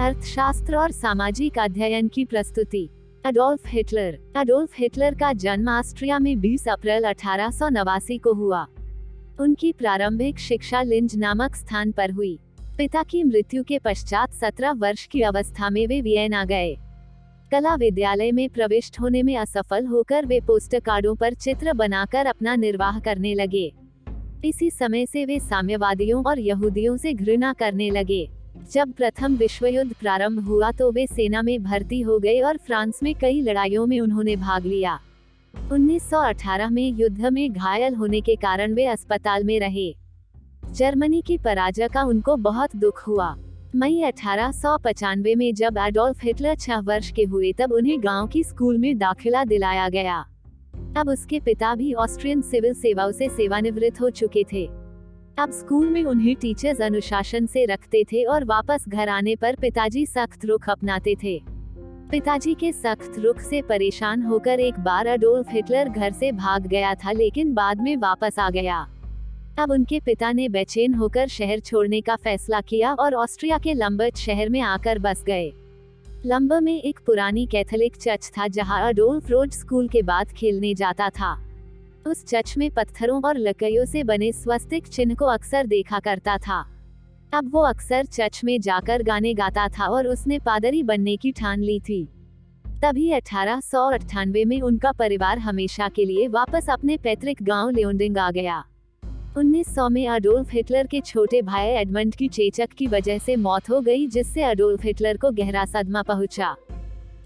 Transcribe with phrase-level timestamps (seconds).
[0.00, 2.90] अर्थशास्त्र और सामाजिक अध्ययन की प्रस्तुति।
[3.24, 7.50] Adolf Hitler. अडोल्फ हिटलर का जन्म ऑस्ट्रिया में 20 अप्रैल अठारह
[8.10, 8.66] को हुआ।
[9.40, 12.38] उनकी प्रारंभिक शिक्षा लिंज नामक स्थान पर हुई।
[12.78, 16.76] पिता की मृत्यु के पश्चात 17 वर्ष की अवस्था में वे वियना गए।
[17.52, 22.56] कला विद्यालय में प्रविष्ट होने में असफल होकर वे पोस्टर कार्डों पर चित्र बनाकर अपना
[22.56, 23.72] निर्वाह करने लगे।
[24.44, 28.37] इसी समय से वे साम्यवादियों और यहूदियों से घृणा करने लगे।
[28.72, 33.00] जब प्रथम विश्व युद्ध प्रारंभ हुआ तो वे सेना में भर्ती हो गए और फ्रांस
[33.02, 34.98] में कई लड़ाइयों में उन्होंने भाग लिया।
[35.72, 39.94] 1918 में युद्ध में घायल होने के कारण वे अस्पताल में रहे।
[40.70, 43.34] जर्मनी की पराजय का उनको बहुत दुख हुआ।
[43.76, 44.76] मई अठारह सौ
[45.36, 49.44] में जब एडोल्फ हिटलर छह वर्ष के हुए तब उन्हें गाँव की स्कूल में दाखिला
[49.44, 50.24] दिलाया गया।
[50.96, 54.68] तब उसके पिता भी ऑस्ट्रियन सिविल सेवाओं से सेवानिवृत्त हो चुके थे।
[55.38, 60.06] अब स्कूल में उन्हें टीचर्स अनुशासन से रखते थे और वापस घर आने पर पिताजी
[60.06, 61.40] सख्त रुख अपनाते थे।
[62.10, 66.94] पिताजी के सख्त रुख से परेशान होकर एक बार अडोल्फ हिटलर घर से भाग गया
[66.94, 68.80] था लेकिन बाद में वापस आ गया।
[69.58, 74.16] अब उनके पिता ने बेचैन होकर शहर छोड़ने का फैसला किया और ऑस्ट्रिया के लंबर्ट
[74.16, 75.52] शहर में आकर बस गए।
[76.26, 81.10] लंबर में एक पुरानी कैथोलिक चर्च था जहाँ अडोल्फ रोज स्कूल के बाद खेलने जाता
[81.10, 81.47] था।
[82.08, 86.66] उस चर्च में पत्थरों और लकड़ियों से बने स्वस्तिक चिन्ह को अक्सर देखा करता था।
[87.34, 91.60] अब वो अक्सर चर्च में जाकर गाने गाता था और उसने पादरी बनने की ठान
[91.60, 92.08] ली थी।
[92.82, 98.18] तभी अठारह सौ अठानवे में उनका परिवार हमेशा के लिए वापस अपने पैतृक गाँव लियोडिंग
[98.18, 98.64] आ गया।
[99.36, 103.80] 1900 में अडोल्फ हिटलर के छोटे भाई एडमंड की चेचक की वजह से मौत हो
[103.80, 106.56] गई, जिससे अडोल्फ हिटलर को गहरा सदमा पहुँचा।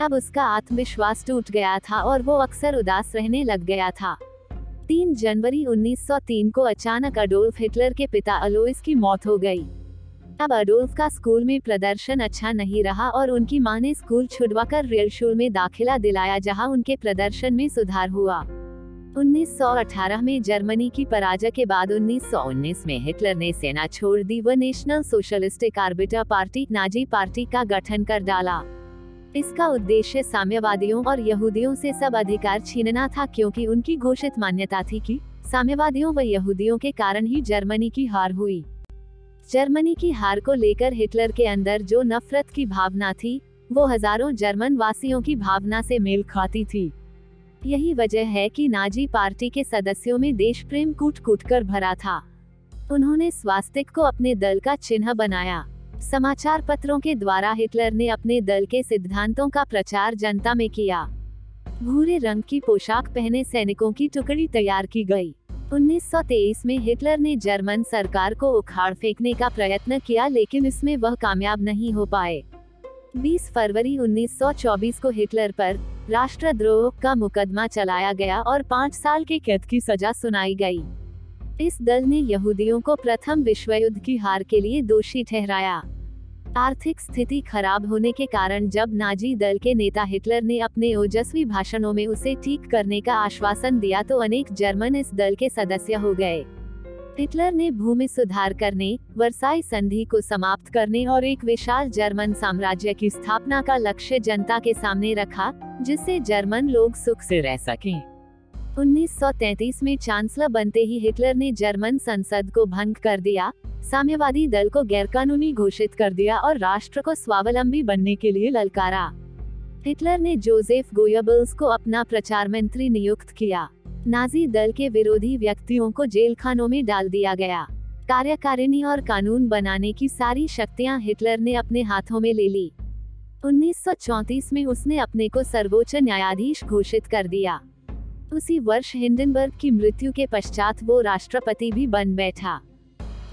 [0.01, 4.17] अब उसका आत्मविश्वास टूट गया था और वो अक्सर उदास रहने लग गया था।
[4.89, 9.63] 3 जनवरी 1903 को अचानक अडोल्फ हिटलर के पिता अलोइस की मौत हो गई।
[10.41, 14.85] अब अडोल्फ का स्कूल में प्रदर्शन अच्छा नहीं रहा और उनकी माँ ने स्कूल छुड़वाकर
[14.85, 18.41] रियल स्कूल में दाखिला दिलाया जहाँ उनके प्रदर्शन में सुधार हुआ।
[19.19, 24.51] 1918 में जर्मनी की पराजय के बाद 1919 में हिटलर ने सेना छोड़ दी व
[24.51, 28.63] national socialistic arbiter party, Nazi party का गठन कर डाला।
[29.37, 35.01] इसका उद्देश्य साम्यवादियों और यहूदियों से सब अधिकार छीनना था क्योंकि उनकी घोषित मान्यता थी
[35.01, 35.19] कि
[35.53, 38.65] साम्यवादियों व यहूदियों के कारण ही जर्मनी की हार हुई।
[39.51, 43.41] जर्मनी की हार को लेकर हिटलर के अंदर जो नफरत की भावना थी,
[43.73, 46.92] वो हज़ारों जर्मन वासियों की भावना से मेल खाती थी।
[47.67, 51.95] यही वजह है कि नाजी पार्टी के सदस्यों में देश प्रेम कूट कूट कर भरा
[51.95, 52.23] था।
[52.92, 55.65] उन्होंने स्वास्तिक को अपने दल का चिन्ह बनाया।
[56.02, 61.02] समाचार पत्रों के द्वारा हिटलर ने अपने दल के सिद्धांतों का प्रचार जनता में किया।
[61.83, 65.35] भूरे रंग की पोशाक पहने सैनिकों की टुकड़ी तैयार की गई।
[65.73, 71.14] 1923 में हिटलर ने जर्मन सरकार को उखाड़ फेंकने का प्रयत्न किया, लेकिन इसमें वह
[71.14, 72.42] कामयाब नहीं हो पाए।
[73.17, 75.79] 20 फरवरी 1924 को हिटलर पर
[76.11, 80.83] राष्ट्रद्रोह का मुकदमा चलाया गया और पाँच साल के कैद की सजा सुनाई गई।
[81.61, 85.83] इस दल ने यहूदियों को प्रथम विश्व युद्ध की हार के लिए दोषी ठहराया
[86.57, 91.45] आर्थिक स्थिति खराब होने के कारण जब नाजी दल के नेता हिटलर ने अपने ओजस्वी
[91.45, 95.95] भाषणों में उसे ठीक करने का आश्वासन दिया तो अनेक जर्मन इस दल के सदस्य
[95.95, 96.45] हो गए
[97.18, 102.95] हिटलर ने भूमि सुधार करने, वर्साई संधि को समाप्त करने और एक विशाल जर्मन साम्राज्य
[102.95, 105.52] की स्थापना का लक्ष्य जनता के सामने रखा,
[105.83, 108.11] जिससे जर्मन लोग सुख से रह सकें।
[108.79, 114.69] 1933 में चांसलर बनते ही हिटलर ने जर्मन संसद को भंग कर दिया। साम्यवादी दल
[114.69, 119.11] को गैरकानूनी घोषित कर दिया और राष्ट्र को स्वावलंबी बनने के लिए ललकारा।
[119.87, 123.69] हिटलर ने जोसेफ गोयबल्स को अपना प्रचार मंत्री नियुक्त किया।
[124.07, 127.67] नाजी दल के विरोधी व्यक्तियों को जेल खानों में डाल दिया गया।
[128.09, 132.73] कार्यकारिणी और कानून बनाने की सारी शक्तियाँ हिटलर ने अपने हाथों में ले ली।
[133.44, 137.61] 1934 में उसने अपने को सर्वोच्च न्यायाधीश घोषित कर दिया।
[138.32, 142.61] उसी वर्ष हिंडनबर्ग की मृत्यु के पश्चात वो राष्ट्रपति भी बन बैठा।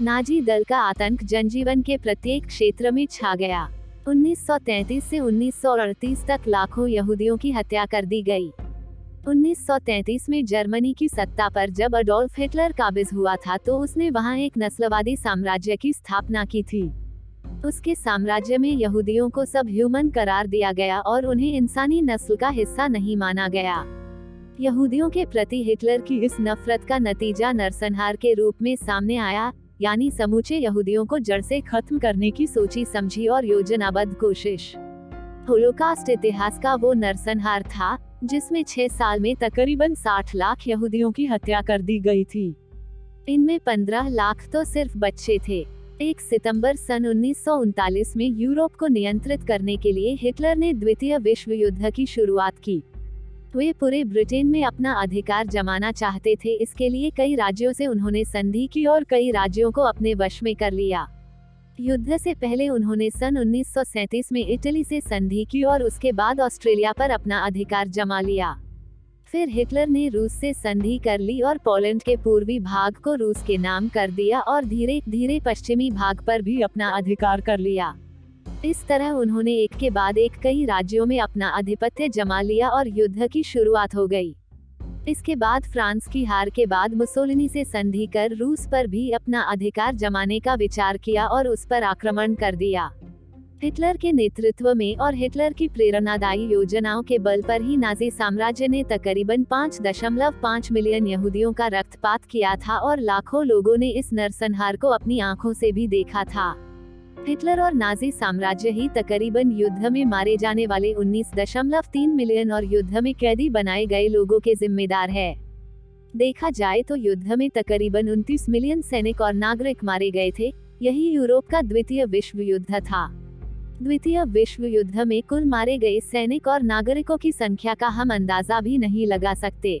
[0.00, 3.68] नाजी दल का आतंक जनजीवन के प्रत्येक क्षेत्र में छा गया।
[4.08, 8.50] 1933 से 1938 तक लाखों यहूदियों की हत्या कर दी गई।
[9.28, 14.36] 1933 में जर्मनी की सत्ता पर जब अडोल्फ हिटलर काबिज हुआ था तो उसने वहाँ
[14.36, 16.90] एक नस्लवादी साम्राज्य की स्थापना की थी।
[17.64, 22.48] उसके साम्राज्य में यहूदियों को सब ह्यूमन करार दिया गया और उन्हें इंसानी नस्ल का
[22.48, 23.99] हिस्सा नहीं माना गया।
[24.60, 29.52] यहूदियों के प्रति हिटलर की इस नफरत का नतीजा नरसंहार के रूप में सामने आया,
[29.80, 34.74] यानी समूचे यहूदियों को जड़ से खत्म करने की सोची समझी और योजनाबद्ध कोशिश।
[35.48, 41.26] होलोकास्ट इतिहास का वो नरसंहार था, जिसमें छह साल में तकरीबन 60 लाख यहूदियों की
[41.26, 42.54] हत्या कर दी गई थी।
[43.28, 45.66] इनमें 15 लाख तो सिर्फ़ बच्चे थे।
[46.00, 50.72] एक सितंबर सन उन्नीस सौ उनतालीस में यूरोप को नियंत्रित करने के लिए हिटलर ने
[50.72, 52.82] द्वितीय विश्व युद्ध की शुरुआत की।
[53.56, 58.24] वे पूरे ब्रिटेन में अपना अधिकार जमाना चाहते थे, इसके लिए कई राज्यों से उन्होंने
[58.24, 61.06] संधि की और कई राज्यों को अपने वश में कर लिया।
[61.80, 66.92] युद्ध से पहले उन्होंने सन उन्नीस में इटली से संधि की और उसके बाद ऑस्ट्रेलिया
[66.92, 68.54] पर अपना अधिकार जमा लिया।
[69.28, 73.42] फिर हिटलर ने रूस से संधि कर ली और पोलैंड के पूर्वी भाग को रूस
[73.42, 77.94] के नाम कर दिया और धीरे धीरे पश्चिमी भाग पर भी अपना अधिकार कर लिया।
[78.64, 82.88] इस तरह उन्होंने एक के बाद एक कई राज्यों में अपना आधिपत्य जमा लिया और
[82.88, 84.34] युद्ध की शुरुआत हो गई।
[85.08, 89.40] इसके बाद फ्रांस की हार के बाद मुसोलिनी से संधि कर रूस पर भी अपना
[89.40, 92.90] अधिकार जमाने का विचार किया और उस पर आक्रमण कर दिया।
[93.62, 98.68] हिटलर के नेतृत्व में और हिटलर की प्रेरणादायी योजनाओं के बल पर ही नाजी साम्राज्य
[98.68, 103.88] ने तकरीबन पाँच दशमलव पाँच मिलियन यहूदियों का रक्तपात किया था और लाखों लोगों ने
[103.88, 106.69] इस नरसंहार को अपनी आँखों से भी देखा था।
[107.18, 112.52] हिटलर और नाजी साम्राज्य ही तकरीबन युद्ध में मारे जाने वाले उन्नीस दशमलव तीन मिलियन
[112.52, 115.34] और युद्ध में कैदी बनाए गए लोगों के जिम्मेदार है।
[116.14, 120.52] देखा जाए तो युद्ध में तकरीबन उनतीस मिलियन सैनिक और नागरिक मारे गए थे,
[120.82, 123.06] यही यूरोप का द्वितीय विश्व युद्ध था।
[123.82, 128.60] द्वितीय विश्व युद्ध में कुल मारे गए सैनिक और नागरिकों की संख्या का हम अंदाज़ा
[128.60, 129.80] भी नहीं लगा सकते।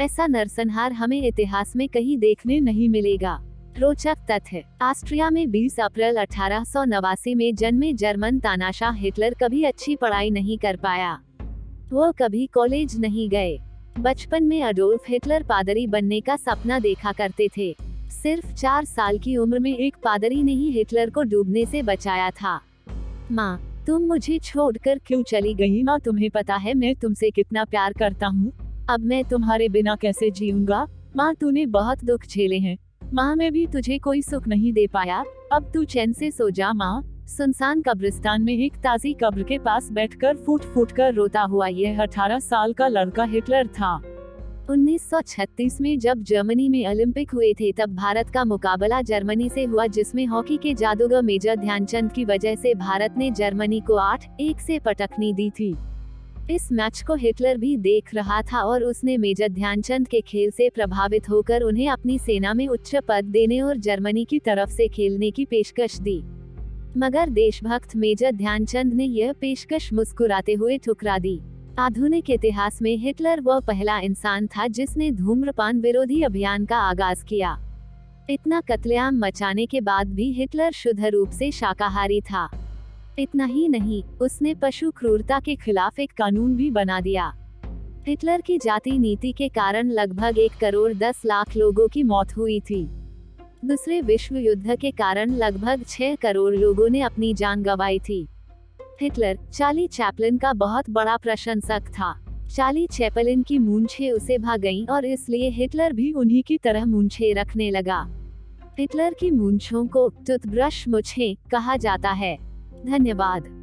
[0.00, 3.38] ऐसा नरसंहार हमें इतिहास में कहीं देखने नहीं मिलेगा।
[3.76, 9.62] रोचक तथ्य। ऑस्ट्रिया में 20 अप्रैल अठारह सौ नवासी में जन्मे जर्मन तानाशाह हिटलर कभी
[9.64, 11.18] अच्छी पढ़ाई नहीं कर पाया।
[11.92, 13.58] वो कभी कॉलेज नहीं गए।
[13.98, 17.74] बचपन में अडोल्फ हिटलर पादरी बनने का सपना देखा करते थे।
[18.22, 22.30] सिर्फ़ चार साल की उम्र में एक पादरी ने ही हिटलर को डूबने से बचाया
[22.30, 22.60] था।
[23.32, 27.92] माँ, तुम मुझे छोड़कर क्यों चली गई माँ तुम्हें पता है मैं तुमसे कितना प्यार
[27.92, 28.52] करता हूँ?
[28.90, 30.86] अब मैं तुम्हारे बिना कैसे जीऊँगा?
[31.16, 32.76] माँ, तूने बहुत दुख झेले हैं।
[33.14, 36.72] माँ मैं भी तुझे कोई सुख नहीं दे पाया। अब तू चैन से सो जा
[36.72, 41.66] माँ। सुनसान कब्रिस्तान में एक ताजी कब्र के पास बैठकर फूट फूट कर रोता हुआ
[41.66, 43.96] यह अठारह साल का लड़का हिटलर था।
[44.70, 49.86] 1936 में जब जर्मनी में ओलंपिक हुए थे, तब भारत का मुकाबला जर्मनी से हुआ,
[49.86, 54.60] जिसमें हॉकी के जादूगर मेजर ध्यानचंद की वजह से भारत ने जर्मनी को आठ एक
[54.60, 55.76] से पटकनी दी थी।
[56.50, 60.68] इस मैच को हिटलर भी देख रहा था और उसने मेजर ध्यानचंद के खेल से
[60.68, 65.30] प्रभावित होकर उन्हें अपनी सेना में उच्च पद देने और जर्मनी की तरफ़ से खेलने
[65.30, 66.18] की पेशकश दी।
[66.96, 71.40] मगर देशभक्त मेजर ध्यानचंद ने यह पेशकश मुस्कुराते हुए ठुकरा दी।
[71.78, 77.56] आधुनिक इतिहास में हिटलर वह पहला इंसान था जिसने धूम्रपान विरोधी अभियान का आगाज़ किया।
[78.30, 82.48] इतना कत्लेआम मचाने के बाद भी हिटलर शुद्ध रूप से शाकाहारी था।
[83.18, 87.32] इतना ही नहीं, उसने पशु क्रूरता के खिलाफ एक कानून भी बना दिया।
[88.06, 92.60] हिटलर की जाति नीति के कारण लगभग एक करोड़ दस लाख लोगों की मौत हुई
[92.60, 92.88] थी।
[93.64, 98.28] दूसरे विश्व युद्ध के कारण लगभग छह करोड़ लोगों ने अपनी जान गंवाई थी।
[99.00, 102.14] हिटलर, चार्ली चैपलिन का बहुत बड़ा प्रशंसक था।
[102.56, 107.32] चार्ली चैपलिन की मूंछे उसे भाग गईं और इसलिए हिटलर भी उन्हीं की तरह मूंछे
[107.32, 108.00] रखने लगा।
[108.78, 112.47] हिटलर की मूंछों को टूथब्रश मुछे कहा जाता है।
[112.86, 113.57] धन्यवाद।